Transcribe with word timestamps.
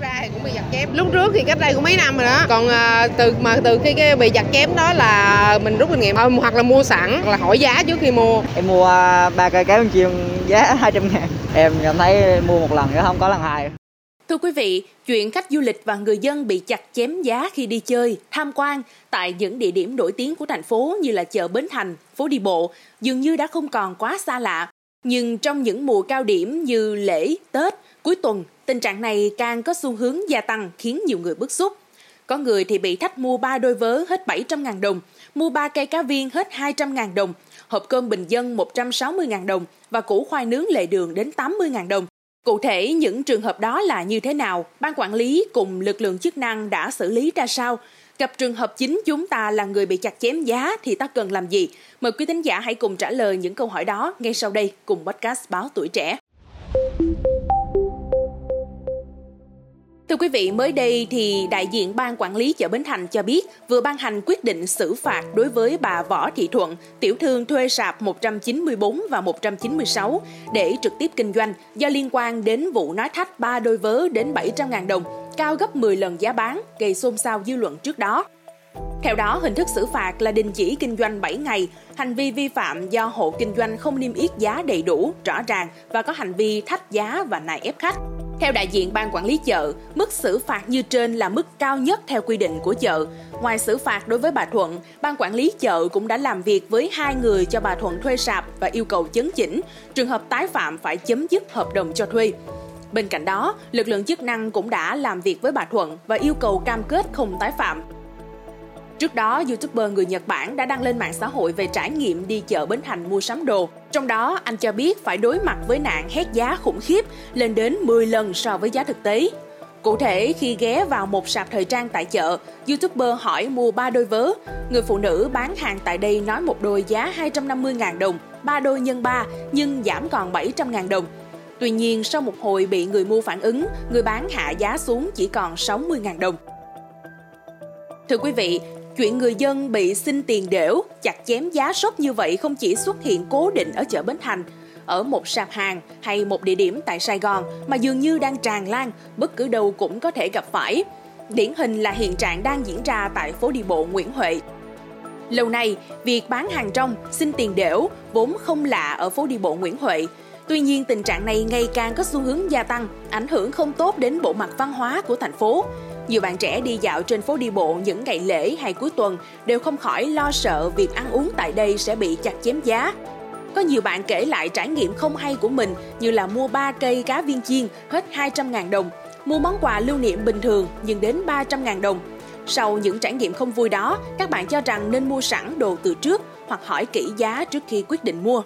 ra 0.00 0.18
thì 0.22 0.28
cũng 0.34 0.44
bị 0.44 0.50
chặt 0.54 0.64
chém. 0.72 0.88
Lúc 0.94 1.08
trước 1.12 1.30
thì 1.34 1.42
cách 1.46 1.58
đây 1.60 1.74
cũng 1.74 1.84
mấy 1.84 1.96
năm 1.96 2.16
rồi 2.16 2.26
đó. 2.26 2.44
Còn 2.48 2.68
à, 2.68 3.08
từ 3.16 3.34
mà 3.40 3.56
từ 3.64 3.78
khi 3.84 3.92
cái 3.94 4.16
bị 4.16 4.30
chặt 4.30 4.44
chém 4.52 4.76
đó 4.76 4.92
là 4.92 5.58
mình 5.64 5.78
rút 5.78 5.90
kinh 5.90 6.00
nghiệm 6.00 6.16
à, 6.16 6.24
hoặc 6.24 6.54
là 6.54 6.62
mua 6.62 6.82
sẵn 6.82 7.22
hoặc 7.24 7.30
là 7.30 7.36
hỏi 7.36 7.58
giá 7.58 7.82
trước 7.86 7.98
khi 8.00 8.10
mua. 8.10 8.42
Em 8.54 8.66
mua 8.66 8.84
ba 9.36 9.48
cây 9.52 9.64
cá 9.64 9.78
bên 9.78 9.90
chiên 9.94 10.08
giá 10.46 10.74
200 10.80 11.08
ngàn. 11.12 11.28
Em 11.54 11.72
cảm 11.82 11.98
thấy 11.98 12.40
mua 12.40 12.58
một 12.58 12.72
lần 12.72 12.88
chứ 12.94 13.00
không 13.02 13.16
có 13.20 13.28
lần 13.28 13.40
hai. 13.42 13.70
Thưa 14.28 14.38
quý 14.38 14.52
vị, 14.52 14.82
chuyện 15.06 15.30
khách 15.30 15.46
du 15.50 15.60
lịch 15.60 15.82
và 15.84 15.96
người 15.96 16.18
dân 16.18 16.46
bị 16.46 16.58
chặt 16.58 16.80
chém 16.92 17.22
giá 17.22 17.48
khi 17.52 17.66
đi 17.66 17.80
chơi, 17.80 18.18
tham 18.30 18.52
quan 18.54 18.82
tại 19.10 19.34
những 19.38 19.58
địa 19.58 19.70
điểm 19.70 19.96
nổi 19.96 20.12
tiếng 20.12 20.34
của 20.34 20.46
thành 20.46 20.62
phố 20.62 20.96
như 21.02 21.12
là 21.12 21.24
chợ 21.24 21.48
Bến 21.48 21.66
Thành, 21.70 21.96
phố 22.16 22.28
đi 22.28 22.38
bộ 22.38 22.72
dường 23.00 23.20
như 23.20 23.36
đã 23.36 23.46
không 23.46 23.68
còn 23.68 23.94
quá 23.94 24.18
xa 24.26 24.38
lạ. 24.38 24.68
Nhưng 25.04 25.38
trong 25.38 25.62
những 25.62 25.86
mùa 25.86 26.02
cao 26.02 26.24
điểm 26.24 26.64
như 26.64 26.94
lễ, 26.94 27.34
Tết, 27.52 27.74
cuối 28.02 28.16
tuần, 28.16 28.44
tình 28.66 28.80
trạng 28.80 29.00
này 29.00 29.30
càng 29.38 29.62
có 29.62 29.74
xu 29.74 29.96
hướng 29.96 30.30
gia 30.30 30.40
tăng 30.40 30.70
khiến 30.78 31.00
nhiều 31.06 31.18
người 31.18 31.34
bức 31.34 31.52
xúc. 31.52 31.76
Có 32.26 32.38
người 32.38 32.64
thì 32.64 32.78
bị 32.78 32.96
thách 32.96 33.18
mua 33.18 33.36
3 33.36 33.58
đôi 33.58 33.74
vớ 33.74 34.04
hết 34.08 34.22
700.000 34.26 34.80
đồng, 34.80 35.00
mua 35.34 35.50
3 35.50 35.68
cây 35.68 35.86
cá 35.86 36.02
viên 36.02 36.30
hết 36.30 36.48
200.000 36.50 37.14
đồng, 37.14 37.32
hộp 37.68 37.88
cơm 37.88 38.08
bình 38.08 38.24
dân 38.28 38.56
160.000 38.56 39.46
đồng 39.46 39.64
và 39.90 40.00
củ 40.00 40.24
khoai 40.24 40.46
nướng 40.46 40.64
lệ 40.68 40.86
đường 40.86 41.14
đến 41.14 41.30
80.000 41.36 41.88
đồng. 41.88 42.06
Cụ 42.44 42.58
thể 42.58 42.92
những 42.92 43.22
trường 43.22 43.42
hợp 43.42 43.60
đó 43.60 43.80
là 43.80 44.02
như 44.02 44.20
thế 44.20 44.34
nào? 44.34 44.66
Ban 44.80 44.92
quản 44.96 45.14
lý 45.14 45.44
cùng 45.52 45.80
lực 45.80 46.00
lượng 46.00 46.18
chức 46.18 46.38
năng 46.38 46.70
đã 46.70 46.90
xử 46.90 47.10
lý 47.10 47.32
ra 47.34 47.46
sao? 47.46 47.78
Gặp 48.20 48.38
trường 48.38 48.54
hợp 48.54 48.76
chính 48.76 49.00
chúng 49.06 49.26
ta 49.26 49.50
là 49.50 49.64
người 49.64 49.86
bị 49.86 49.96
chặt 49.96 50.14
chém 50.18 50.44
giá 50.44 50.76
thì 50.82 50.94
ta 50.94 51.06
cần 51.06 51.32
làm 51.32 51.48
gì? 51.48 51.68
Mời 52.00 52.12
quý 52.12 52.26
thính 52.26 52.42
giả 52.42 52.60
hãy 52.60 52.74
cùng 52.74 52.96
trả 52.96 53.10
lời 53.10 53.36
những 53.36 53.54
câu 53.54 53.66
hỏi 53.66 53.84
đó 53.84 54.14
ngay 54.18 54.34
sau 54.34 54.50
đây 54.50 54.72
cùng 54.84 55.04
podcast 55.06 55.50
Báo 55.50 55.68
Tuổi 55.74 55.88
Trẻ. 55.88 56.16
Thưa 60.08 60.16
quý 60.16 60.28
vị, 60.28 60.50
mới 60.50 60.72
đây 60.72 61.06
thì 61.10 61.46
đại 61.50 61.66
diện 61.72 61.96
ban 61.96 62.16
quản 62.18 62.36
lý 62.36 62.52
chợ 62.52 62.68
Bến 62.68 62.84
Thành 62.84 63.06
cho 63.06 63.22
biết 63.22 63.46
vừa 63.68 63.80
ban 63.80 63.96
hành 63.96 64.20
quyết 64.26 64.44
định 64.44 64.66
xử 64.66 64.94
phạt 64.94 65.22
đối 65.34 65.48
với 65.48 65.78
bà 65.80 66.02
Võ 66.02 66.30
Thị 66.30 66.48
Thuận, 66.52 66.76
tiểu 67.00 67.14
thương 67.20 67.44
thuê 67.44 67.68
sạp 67.68 68.02
194 68.02 69.02
và 69.10 69.20
196 69.20 70.22
để 70.54 70.74
trực 70.82 70.92
tiếp 70.98 71.10
kinh 71.16 71.32
doanh 71.32 71.54
do 71.76 71.88
liên 71.88 72.08
quan 72.12 72.44
đến 72.44 72.72
vụ 72.72 72.92
nói 72.92 73.08
thách 73.08 73.40
ba 73.40 73.60
đôi 73.60 73.76
vớ 73.76 74.08
đến 74.08 74.34
700.000 74.34 74.86
đồng, 74.86 75.19
cao 75.36 75.56
gấp 75.56 75.76
10 75.76 75.96
lần 75.96 76.20
giá 76.20 76.32
bán, 76.32 76.62
gây 76.78 76.94
xôn 76.94 77.18
xao 77.18 77.42
dư 77.46 77.56
luận 77.56 77.76
trước 77.78 77.98
đó. 77.98 78.24
Theo 79.02 79.14
đó, 79.14 79.38
hình 79.42 79.54
thức 79.54 79.66
xử 79.74 79.86
phạt 79.86 80.22
là 80.22 80.32
đình 80.32 80.52
chỉ 80.52 80.76
kinh 80.80 80.96
doanh 80.96 81.20
7 81.20 81.36
ngày, 81.36 81.68
hành 81.96 82.14
vi 82.14 82.30
vi 82.30 82.48
phạm 82.48 82.90
do 82.90 83.06
hộ 83.06 83.34
kinh 83.38 83.54
doanh 83.56 83.78
không 83.78 84.00
niêm 84.00 84.14
yết 84.14 84.30
giá 84.38 84.62
đầy 84.66 84.82
đủ, 84.82 85.14
rõ 85.24 85.42
ràng 85.46 85.68
và 85.88 86.02
có 86.02 86.12
hành 86.12 86.32
vi 86.32 86.60
thách 86.60 86.90
giá 86.90 87.24
và 87.28 87.40
nài 87.40 87.60
ép 87.62 87.78
khách. 87.78 87.94
Theo 88.40 88.52
đại 88.52 88.68
diện 88.72 88.92
ban 88.92 89.10
quản 89.12 89.24
lý 89.24 89.40
chợ, 89.44 89.72
mức 89.94 90.12
xử 90.12 90.38
phạt 90.38 90.68
như 90.68 90.82
trên 90.82 91.16
là 91.16 91.28
mức 91.28 91.46
cao 91.58 91.76
nhất 91.76 92.00
theo 92.06 92.22
quy 92.22 92.36
định 92.36 92.58
của 92.62 92.74
chợ. 92.80 93.06
Ngoài 93.42 93.58
xử 93.58 93.78
phạt 93.78 94.08
đối 94.08 94.18
với 94.18 94.32
bà 94.32 94.44
Thuận, 94.44 94.78
ban 95.02 95.16
quản 95.18 95.34
lý 95.34 95.52
chợ 95.60 95.88
cũng 95.88 96.08
đã 96.08 96.16
làm 96.16 96.42
việc 96.42 96.70
với 96.70 96.90
hai 96.92 97.14
người 97.14 97.44
cho 97.44 97.60
bà 97.60 97.74
Thuận 97.74 98.02
thuê 98.02 98.16
sạp 98.16 98.44
và 98.60 98.68
yêu 98.72 98.84
cầu 98.84 99.08
chấn 99.12 99.30
chỉnh. 99.34 99.60
Trường 99.94 100.08
hợp 100.08 100.22
tái 100.28 100.46
phạm 100.46 100.78
phải 100.78 100.96
chấm 100.96 101.26
dứt 101.30 101.52
hợp 101.52 101.74
đồng 101.74 101.92
cho 101.94 102.06
thuê. 102.06 102.32
Bên 102.92 103.08
cạnh 103.08 103.24
đó, 103.24 103.54
lực 103.72 103.88
lượng 103.88 104.04
chức 104.04 104.22
năng 104.22 104.50
cũng 104.50 104.70
đã 104.70 104.96
làm 104.96 105.20
việc 105.20 105.42
với 105.42 105.52
bà 105.52 105.64
Thuận 105.64 105.98
và 106.06 106.16
yêu 106.16 106.34
cầu 106.34 106.62
cam 106.66 106.82
kết 106.82 107.06
không 107.12 107.36
tái 107.40 107.52
phạm. 107.58 107.82
Trước 108.98 109.14
đó, 109.14 109.42
YouTuber 109.48 109.92
người 109.92 110.06
Nhật 110.06 110.22
Bản 110.26 110.56
đã 110.56 110.66
đăng 110.66 110.82
lên 110.82 110.98
mạng 110.98 111.12
xã 111.12 111.26
hội 111.26 111.52
về 111.52 111.66
trải 111.66 111.90
nghiệm 111.90 112.26
đi 112.28 112.42
chợ 112.46 112.66
Bến 112.66 112.80
Thành 112.84 113.10
mua 113.10 113.20
sắm 113.20 113.44
đồ. 113.44 113.68
Trong 113.92 114.06
đó, 114.06 114.40
anh 114.44 114.56
cho 114.56 114.72
biết 114.72 115.04
phải 115.04 115.16
đối 115.16 115.38
mặt 115.40 115.56
với 115.68 115.78
nạn 115.78 116.08
hét 116.10 116.26
giá 116.32 116.56
khủng 116.56 116.80
khiếp 116.80 117.04
lên 117.34 117.54
đến 117.54 117.76
10 117.82 118.06
lần 118.06 118.34
so 118.34 118.58
với 118.58 118.70
giá 118.70 118.84
thực 118.84 119.02
tế. 119.02 119.28
Cụ 119.82 119.96
thể, 119.96 120.32
khi 120.32 120.56
ghé 120.58 120.84
vào 120.84 121.06
một 121.06 121.28
sạp 121.28 121.50
thời 121.50 121.64
trang 121.64 121.88
tại 121.88 122.04
chợ, 122.04 122.38
YouTuber 122.68 123.08
hỏi 123.18 123.48
mua 123.48 123.70
3 123.70 123.90
đôi 123.90 124.04
vớ. 124.04 124.32
Người 124.70 124.82
phụ 124.82 124.98
nữ 124.98 125.30
bán 125.32 125.56
hàng 125.56 125.78
tại 125.84 125.98
đây 125.98 126.20
nói 126.20 126.40
một 126.40 126.62
đôi 126.62 126.84
giá 126.88 127.12
250.000 127.16 127.98
đồng, 127.98 128.18
3 128.42 128.60
đôi 128.60 128.80
nhân 128.80 129.02
3 129.02 129.26
nhưng 129.52 129.82
giảm 129.84 130.08
còn 130.08 130.32
700.000 130.32 130.88
đồng. 130.88 131.04
Tuy 131.60 131.70
nhiên, 131.70 132.04
sau 132.04 132.20
một 132.20 132.34
hồi 132.40 132.66
bị 132.66 132.86
người 132.86 133.04
mua 133.04 133.20
phản 133.20 133.40
ứng, 133.40 133.66
người 133.92 134.02
bán 134.02 134.28
hạ 134.28 134.50
giá 134.50 134.78
xuống 134.78 135.10
chỉ 135.14 135.26
còn 135.26 135.54
60.000 135.54 136.18
đồng. 136.18 136.36
Thưa 138.08 138.18
quý 138.18 138.32
vị, 138.32 138.60
Chuyện 139.00 139.18
người 139.18 139.34
dân 139.34 139.72
bị 139.72 139.94
xin 139.94 140.22
tiền 140.22 140.50
đểu, 140.50 140.82
chặt 141.02 141.16
chém 141.24 141.50
giá 141.50 141.72
sốc 141.72 142.00
như 142.00 142.12
vậy 142.12 142.36
không 142.36 142.54
chỉ 142.54 142.76
xuất 142.76 143.02
hiện 143.02 143.26
cố 143.30 143.50
định 143.50 143.72
ở 143.72 143.84
chợ 143.88 144.02
Bến 144.02 144.16
Thành, 144.20 144.44
ở 144.86 145.02
một 145.02 145.28
sạp 145.28 145.50
hàng 145.50 145.80
hay 146.00 146.24
một 146.24 146.42
địa 146.42 146.54
điểm 146.54 146.80
tại 146.86 147.00
Sài 147.00 147.18
Gòn 147.18 147.44
mà 147.66 147.76
dường 147.76 148.00
như 148.00 148.18
đang 148.18 148.36
tràn 148.36 148.68
lan, 148.68 148.92
bất 149.16 149.36
cứ 149.36 149.48
đâu 149.48 149.74
cũng 149.78 150.00
có 150.00 150.10
thể 150.10 150.28
gặp 150.28 150.44
phải. 150.52 150.84
Điển 151.28 151.52
hình 151.56 151.82
là 151.82 151.90
hiện 151.90 152.16
trạng 152.16 152.42
đang 152.42 152.66
diễn 152.66 152.82
ra 152.82 153.10
tại 153.14 153.32
phố 153.32 153.50
đi 153.50 153.62
bộ 153.62 153.86
Nguyễn 153.92 154.12
Huệ. 154.12 154.40
Lâu 155.30 155.48
nay, 155.48 155.76
việc 156.04 156.28
bán 156.28 156.50
hàng 156.50 156.70
trong, 156.74 156.94
xin 157.10 157.32
tiền 157.32 157.54
đểu 157.54 157.90
vốn 158.12 158.36
không 158.40 158.64
lạ 158.64 158.92
ở 158.98 159.10
phố 159.10 159.26
đi 159.26 159.38
bộ 159.38 159.54
Nguyễn 159.54 159.76
Huệ. 159.76 160.06
Tuy 160.50 160.60
nhiên 160.60 160.84
tình 160.84 161.02
trạng 161.02 161.24
này 161.24 161.44
ngày 161.44 161.68
càng 161.74 161.94
có 161.94 162.02
xu 162.02 162.20
hướng 162.20 162.50
gia 162.50 162.62
tăng, 162.62 162.88
ảnh 163.10 163.28
hưởng 163.28 163.52
không 163.52 163.72
tốt 163.72 163.98
đến 163.98 164.22
bộ 164.22 164.32
mặt 164.32 164.50
văn 164.58 164.72
hóa 164.72 165.02
của 165.02 165.16
thành 165.16 165.32
phố. 165.32 165.64
Nhiều 166.08 166.20
bạn 166.20 166.36
trẻ 166.36 166.60
đi 166.60 166.78
dạo 166.80 167.02
trên 167.02 167.22
phố 167.22 167.36
đi 167.36 167.50
bộ 167.50 167.74
những 167.84 168.04
ngày 168.04 168.18
lễ 168.18 168.56
hay 168.60 168.72
cuối 168.72 168.90
tuần 168.90 169.18
đều 169.46 169.58
không 169.58 169.76
khỏi 169.76 170.06
lo 170.06 170.30
sợ 170.32 170.70
việc 170.76 170.94
ăn 170.94 171.10
uống 171.10 171.30
tại 171.36 171.52
đây 171.52 171.78
sẽ 171.78 171.96
bị 171.96 172.16
chặt 172.22 172.32
chém 172.42 172.60
giá. 172.64 172.94
Có 173.54 173.60
nhiều 173.60 173.80
bạn 173.80 174.02
kể 174.02 174.24
lại 174.24 174.48
trải 174.48 174.68
nghiệm 174.68 174.94
không 174.94 175.16
hay 175.16 175.34
của 175.34 175.48
mình 175.48 175.74
như 176.00 176.10
là 176.10 176.26
mua 176.26 176.48
3 176.48 176.72
cây 176.72 177.02
cá 177.02 177.22
viên 177.22 177.42
chiên 177.42 177.68
hết 177.88 178.04
200.000 178.14 178.70
đồng, 178.70 178.90
mua 179.24 179.38
món 179.38 179.58
quà 179.60 179.80
lưu 179.80 179.98
niệm 179.98 180.24
bình 180.24 180.40
thường 180.40 180.68
nhưng 180.82 181.00
đến 181.00 181.22
300.000 181.26 181.80
đồng. 181.80 182.00
Sau 182.46 182.78
những 182.78 182.98
trải 182.98 183.12
nghiệm 183.12 183.32
không 183.32 183.52
vui 183.52 183.68
đó, 183.68 183.98
các 184.18 184.30
bạn 184.30 184.46
cho 184.46 184.60
rằng 184.60 184.90
nên 184.90 185.08
mua 185.08 185.20
sẵn 185.20 185.58
đồ 185.58 185.76
từ 185.82 185.94
trước 185.94 186.22
hoặc 186.46 186.60
hỏi 186.64 186.86
kỹ 186.86 187.08
giá 187.16 187.44
trước 187.44 187.62
khi 187.68 187.84
quyết 187.88 188.04
định 188.04 188.22
mua 188.22 188.42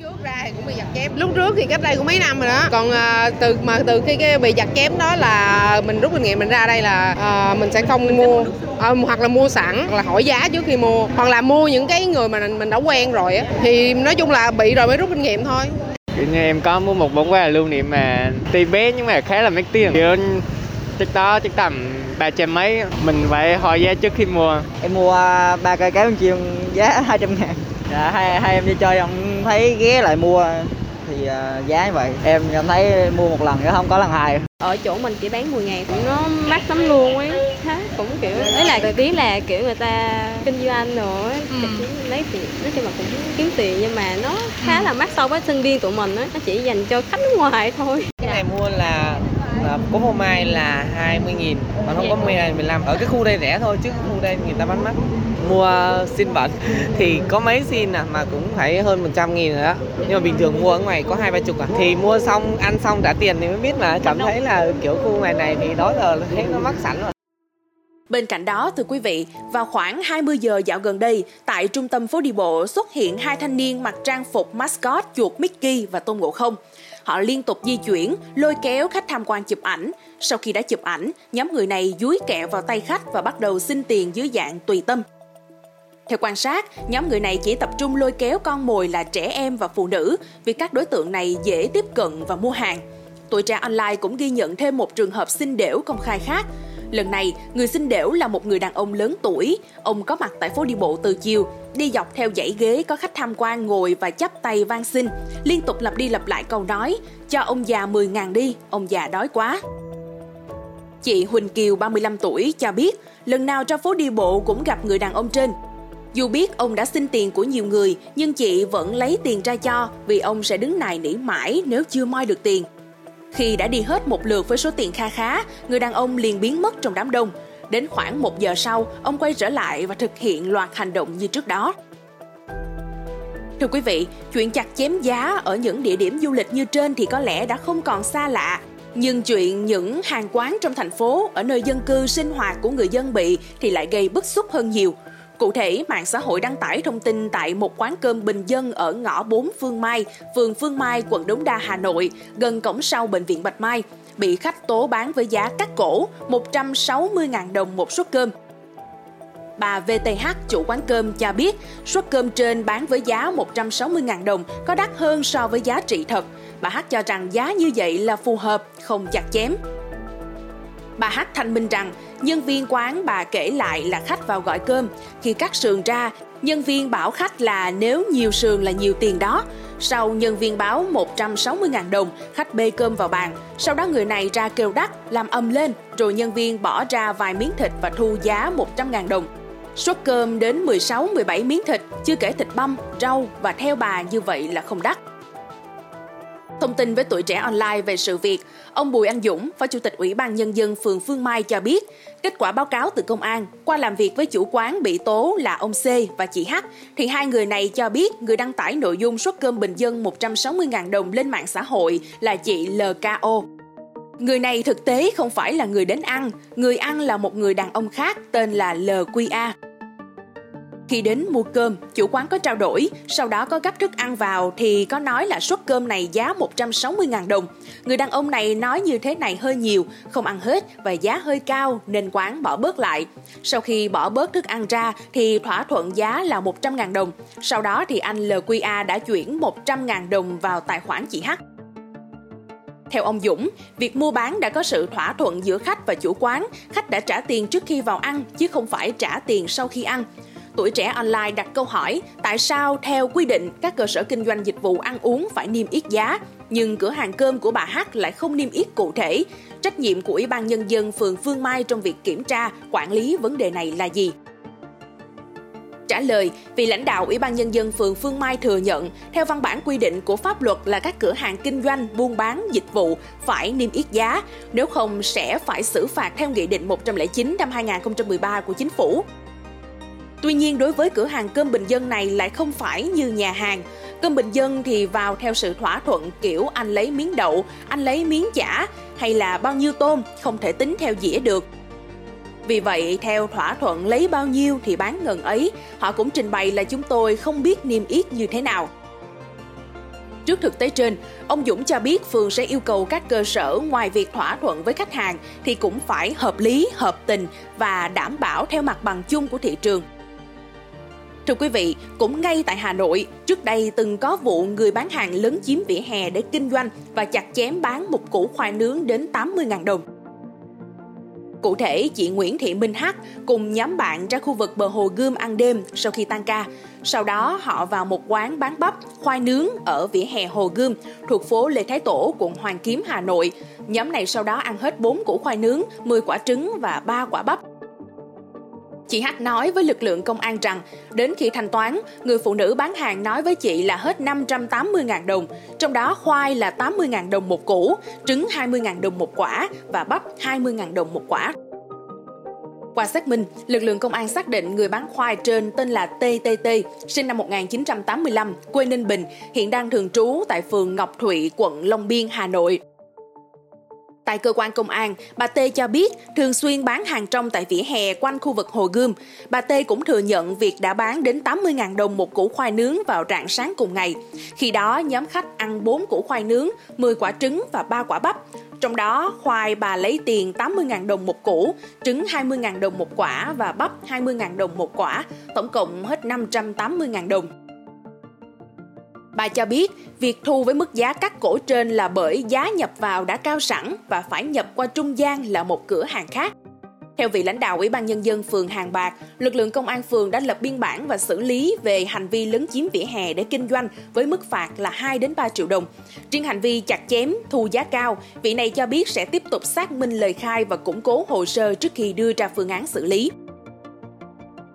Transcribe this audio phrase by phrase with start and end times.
[0.00, 1.12] trước ra thì cũng bị chặt chém.
[1.16, 2.62] Lúc trước thì cách đây cũng mấy năm rồi đó.
[2.70, 6.22] Còn à, từ mà từ khi cái bị chặt chém đó là mình rút kinh
[6.22, 8.44] nghiệm mình ra đây là à, mình sẽ không mua
[8.80, 11.68] à, hoặc là mua sẵn hoặc là hỏi giá trước khi mua hoặc là mua
[11.68, 13.44] những cái người mà mình đã quen rồi á.
[13.62, 15.64] Thì nói chung là bị rồi mới rút kinh nghiệm thôi.
[16.32, 19.42] Như em có mua một món quà lưu niệm mà tuy bé nhưng mà khá
[19.42, 19.92] là mắc tiền.
[19.92, 20.16] Kiểu
[20.98, 24.60] chắc đó chắc tầm ba trăm mấy mình phải hỏi giá trước khi mua.
[24.82, 25.12] Em mua
[25.62, 26.34] ba cây cá bên chiên
[26.74, 27.54] giá 200 ngàn
[27.94, 30.46] dạ hai, hai em đi chơi ông thấy ghé lại mua
[31.08, 34.10] thì uh, giá như vậy em cảm thấy mua một lần chứ không có lần
[34.10, 37.78] hai ở chỗ mình chỉ bán 10 ngàn cũng nó mắc lắm luôn ấy Hả?
[37.96, 41.32] cũng kiểu đấy là biết là kiểu người ta kinh doanh rồi
[41.62, 41.68] ừ.
[42.08, 43.06] lấy tiền nói chung là cũng
[43.36, 44.34] kiếm tiền nhưng mà nó
[44.64, 44.84] khá ừ.
[44.84, 47.34] là mắc so với sinh viên tụi mình á nó chỉ dành cho khách nước
[47.36, 49.18] ngoài thôi cái này mua là
[49.92, 53.38] có phô mai là 20 nghìn còn không có 12 15 ở cái khu đây
[53.40, 54.94] rẻ thôi chứ khu đây người ta bán mắc
[55.48, 55.68] mua
[56.16, 56.50] xin vật
[56.96, 59.74] thì có mấy xin à mà cũng phải hơn 100 nghìn rồi đó.
[59.98, 61.66] Nhưng mà bình thường mua ở ngoài có hai ba chục à.
[61.78, 63.98] Thì mua xong ăn xong trả tiền thì mới biết mà.
[64.04, 67.10] Cảm thấy là kiểu khu ngoài này thì đó giờ thấy nó mắc sẵn rồi.
[68.08, 71.88] Bên cạnh đó, thưa quý vị, vào khoảng 20 giờ dạo gần đây, tại trung
[71.88, 75.86] tâm phố đi bộ xuất hiện hai thanh niên mặc trang phục mascot chuột Mickey
[75.86, 76.56] và Tôn Ngộ Không.
[77.04, 79.90] Họ liên tục di chuyển, lôi kéo khách tham quan chụp ảnh.
[80.20, 83.40] Sau khi đã chụp ảnh, nhóm người này dúi kẹo vào tay khách và bắt
[83.40, 85.02] đầu xin tiền dưới dạng tùy tâm.
[86.08, 89.26] Theo quan sát, nhóm người này chỉ tập trung lôi kéo con mồi là trẻ
[89.26, 92.78] em và phụ nữ vì các đối tượng này dễ tiếp cận và mua hàng.
[93.30, 96.46] Tuổi trẻ online cũng ghi nhận thêm một trường hợp xin đểu công khai khác.
[96.94, 99.58] Lần này, người xin đểu là một người đàn ông lớn tuổi.
[99.82, 102.96] Ông có mặt tại phố đi bộ từ chiều, đi dọc theo dãy ghế có
[102.96, 105.06] khách tham quan ngồi và chắp tay van xin,
[105.44, 106.96] liên tục lặp đi lặp lại câu nói,
[107.28, 109.60] cho ông già 10 ngàn đi, ông già đói quá.
[111.02, 114.84] Chị Huỳnh Kiều 35 tuổi cho biết lần nào ra phố đi bộ cũng gặp
[114.84, 115.50] người đàn ông trên.
[116.14, 119.56] Dù biết ông đã xin tiền của nhiều người nhưng chị vẫn lấy tiền ra
[119.56, 122.64] cho vì ông sẽ đứng nài nỉ mãi nếu chưa moi được tiền.
[123.34, 126.40] Khi đã đi hết một lượt với số tiền kha khá, người đàn ông liền
[126.40, 127.30] biến mất trong đám đông.
[127.70, 131.18] Đến khoảng một giờ sau, ông quay trở lại và thực hiện loạt hành động
[131.18, 131.74] như trước đó.
[133.60, 136.94] Thưa quý vị, chuyện chặt chém giá ở những địa điểm du lịch như trên
[136.94, 138.60] thì có lẽ đã không còn xa lạ.
[138.94, 142.70] Nhưng chuyện những hàng quán trong thành phố ở nơi dân cư sinh hoạt của
[142.70, 144.94] người dân bị thì lại gây bức xúc hơn nhiều.
[145.38, 148.72] Cụ thể, mạng xã hội đăng tải thông tin tại một quán cơm bình dân
[148.72, 150.04] ở ngõ 4 Phương Mai,
[150.34, 153.82] phường Phương Mai, quận Đống Đa, Hà Nội, gần cổng sau bệnh viện Bạch Mai,
[154.16, 158.30] bị khách tố bán với giá cắt cổ 160.000 đồng một suất cơm.
[159.58, 164.44] Bà VTH, chủ quán cơm cho biết, suất cơm trên bán với giá 160.000 đồng
[164.66, 166.24] có đắt hơn so với giá trị thật.
[166.60, 169.54] Bà H cho rằng giá như vậy là phù hợp, không chặt chém.
[170.98, 171.92] Bà hát thanh minh rằng,
[172.22, 174.88] nhân viên quán bà kể lại là khách vào gọi cơm.
[175.22, 176.10] Khi cắt sườn ra,
[176.42, 179.44] nhân viên bảo khách là nếu nhiều sườn là nhiều tiền đó.
[179.80, 183.32] Sau nhân viên báo 160.000 đồng, khách bê cơm vào bàn.
[183.58, 187.12] Sau đó người này ra kêu đắt, làm âm lên, rồi nhân viên bỏ ra
[187.12, 189.24] vài miếng thịt và thu giá 100.000 đồng.
[189.76, 194.20] Suất cơm đến 16-17 miếng thịt, chưa kể thịt băm, rau và theo bà như
[194.20, 194.98] vậy là không đắt.
[196.60, 198.38] Thông tin với tuổi trẻ online về sự việc,
[198.74, 201.60] ông Bùi Anh Dũng, Phó Chủ tịch Ủy ban Nhân dân phường Phương Mai cho
[201.60, 201.84] biết,
[202.22, 205.36] kết quả báo cáo từ công an, qua làm việc với chủ quán bị tố
[205.40, 205.86] là ông C
[206.18, 206.54] và chị H,
[206.96, 210.02] thì hai người này cho biết người đăng tải nội dung suất cơm bình dân
[210.02, 213.42] 160.000 đồng lên mạng xã hội là chị LKO.
[214.18, 217.54] Người này thực tế không phải là người đến ăn, người ăn là một người
[217.54, 219.52] đàn ông khác tên là LQA.
[220.88, 224.16] Khi đến mua cơm, chủ quán có trao đổi, sau đó có gấp thức ăn
[224.16, 227.46] vào thì có nói là suất cơm này giá 160.000 đồng.
[227.84, 231.18] Người đàn ông này nói như thế này hơi nhiều, không ăn hết và giá
[231.18, 233.06] hơi cao nên quán bỏ bớt lại.
[233.42, 237.10] Sau khi bỏ bớt thức ăn ra thì thỏa thuận giá là 100.000 đồng.
[237.40, 241.30] Sau đó thì anh LQA đã chuyển 100.000 đồng vào tài khoản chị H.
[242.90, 246.16] Theo ông Dũng, việc mua bán đã có sự thỏa thuận giữa khách và chủ
[246.20, 246.46] quán.
[246.72, 249.82] Khách đã trả tiền trước khi vào ăn, chứ không phải trả tiền sau khi
[249.82, 250.04] ăn.
[250.56, 254.24] Tuổi trẻ online đặt câu hỏi tại sao theo quy định các cơ sở kinh
[254.24, 256.18] doanh dịch vụ ăn uống phải niêm yết giá,
[256.50, 259.24] nhưng cửa hàng cơm của bà H lại không niêm yết cụ thể.
[259.62, 262.92] Trách nhiệm của Ủy ban Nhân dân phường Phương Mai trong việc kiểm tra, quản
[262.92, 264.12] lý vấn đề này là gì?
[265.88, 269.24] Trả lời, vị lãnh đạo Ủy ban Nhân dân phường Phương Mai thừa nhận, theo
[269.24, 272.46] văn bản quy định của pháp luật là các cửa hàng kinh doanh, buôn bán,
[272.52, 274.22] dịch vụ phải niêm yết giá,
[274.52, 279.04] nếu không sẽ phải xử phạt theo Nghị định 109 năm 2013 của Chính phủ.
[280.24, 283.32] Tuy nhiên đối với cửa hàng cơm bình dân này lại không phải như nhà
[283.32, 283.62] hàng.
[284.02, 287.84] Cơm bình dân thì vào theo sự thỏa thuận kiểu anh lấy miếng đậu, anh
[287.84, 288.66] lấy miếng chả
[288.96, 291.46] hay là bao nhiêu tôm không thể tính theo dĩa được.
[292.46, 296.30] Vì vậy, theo thỏa thuận lấy bao nhiêu thì bán ngần ấy, họ cũng trình
[296.30, 298.68] bày là chúng tôi không biết niêm yết như thế nào.
[300.26, 300.96] Trước thực tế trên,
[301.28, 304.62] ông Dũng cho biết phường sẽ yêu cầu các cơ sở ngoài việc thỏa thuận
[304.64, 307.26] với khách hàng thì cũng phải hợp lý, hợp tình
[307.58, 309.82] và đảm bảo theo mặt bằng chung của thị trường.
[311.26, 314.88] Thưa quý vị, cũng ngay tại Hà Nội, trước đây từng có vụ người bán
[314.88, 318.52] hàng lớn chiếm vỉa hè để kinh doanh và chặt chém bán một củ khoai
[318.52, 319.80] nướng đến 80.000 đồng.
[321.42, 324.90] Cụ thể, chị Nguyễn Thị Minh Hắc cùng nhóm bạn ra khu vực bờ hồ
[324.96, 326.44] Gươm ăn đêm sau khi tan ca.
[326.82, 330.74] Sau đó họ vào một quán bán bắp, khoai nướng ở vỉa hè Hồ Gươm
[331.08, 333.32] thuộc phố Lê Thái Tổ, quận Hoàng Kiếm, Hà Nội.
[333.66, 337.06] Nhóm này sau đó ăn hết 4 củ khoai nướng, 10 quả trứng và 3
[337.10, 337.40] quả bắp.
[338.88, 340.60] Chị H nói với lực lượng công an rằng,
[340.92, 345.06] đến khi thanh toán, người phụ nữ bán hàng nói với chị là hết 580.000
[345.06, 345.26] đồng,
[345.58, 347.74] trong đó khoai là 80.000 đồng một củ,
[348.06, 351.32] trứng 20.000 đồng một quả và bắp 20.000 đồng một quả.
[352.74, 355.86] Qua xác minh, lực lượng công an xác định người bán khoai trên tên là
[355.86, 356.48] TTT,
[356.88, 361.68] sinh năm 1985, quê Ninh Bình, hiện đang thường trú tại phường Ngọc Thụy, quận
[361.68, 362.60] Long Biên, Hà Nội.
[364.04, 367.46] Tại cơ quan công an, bà T cho biết thường xuyên bán hàng trong tại
[367.48, 368.92] vỉa hè quanh khu vực Hồ Gươm.
[369.30, 372.76] Bà T cũng thừa nhận việc đã bán đến 80.000 đồng một củ khoai nướng
[372.86, 373.94] vào rạng sáng cùng ngày.
[374.36, 377.98] Khi đó, nhóm khách ăn 4 củ khoai nướng, 10 quả trứng và 3 quả
[377.98, 378.16] bắp.
[378.60, 383.34] Trong đó, khoai bà lấy tiền 80.000 đồng một củ, trứng 20.000 đồng một quả
[383.36, 387.43] và bắp 20.000 đồng một quả, tổng cộng hết 580.000 đồng.
[389.16, 392.70] Bà cho biết, việc thu với mức giá cắt cổ trên là bởi giá nhập
[392.78, 396.32] vào đã cao sẵn và phải nhập qua trung gian là một cửa hàng khác.
[396.96, 399.82] Theo vị lãnh đạo Ủy ban Nhân dân phường Hàng Bạc, lực lượng công an
[399.82, 403.14] phường đã lập biên bản và xử lý về hành vi lấn chiếm vỉa hè
[403.14, 405.64] để kinh doanh với mức phạt là 2 đến 3 triệu đồng.
[406.10, 409.44] Riêng hành vi chặt chém, thu giá cao, vị này cho biết sẽ tiếp tục
[409.44, 412.66] xác minh lời khai và củng cố hồ sơ trước khi đưa ra phương án
[412.66, 413.10] xử lý.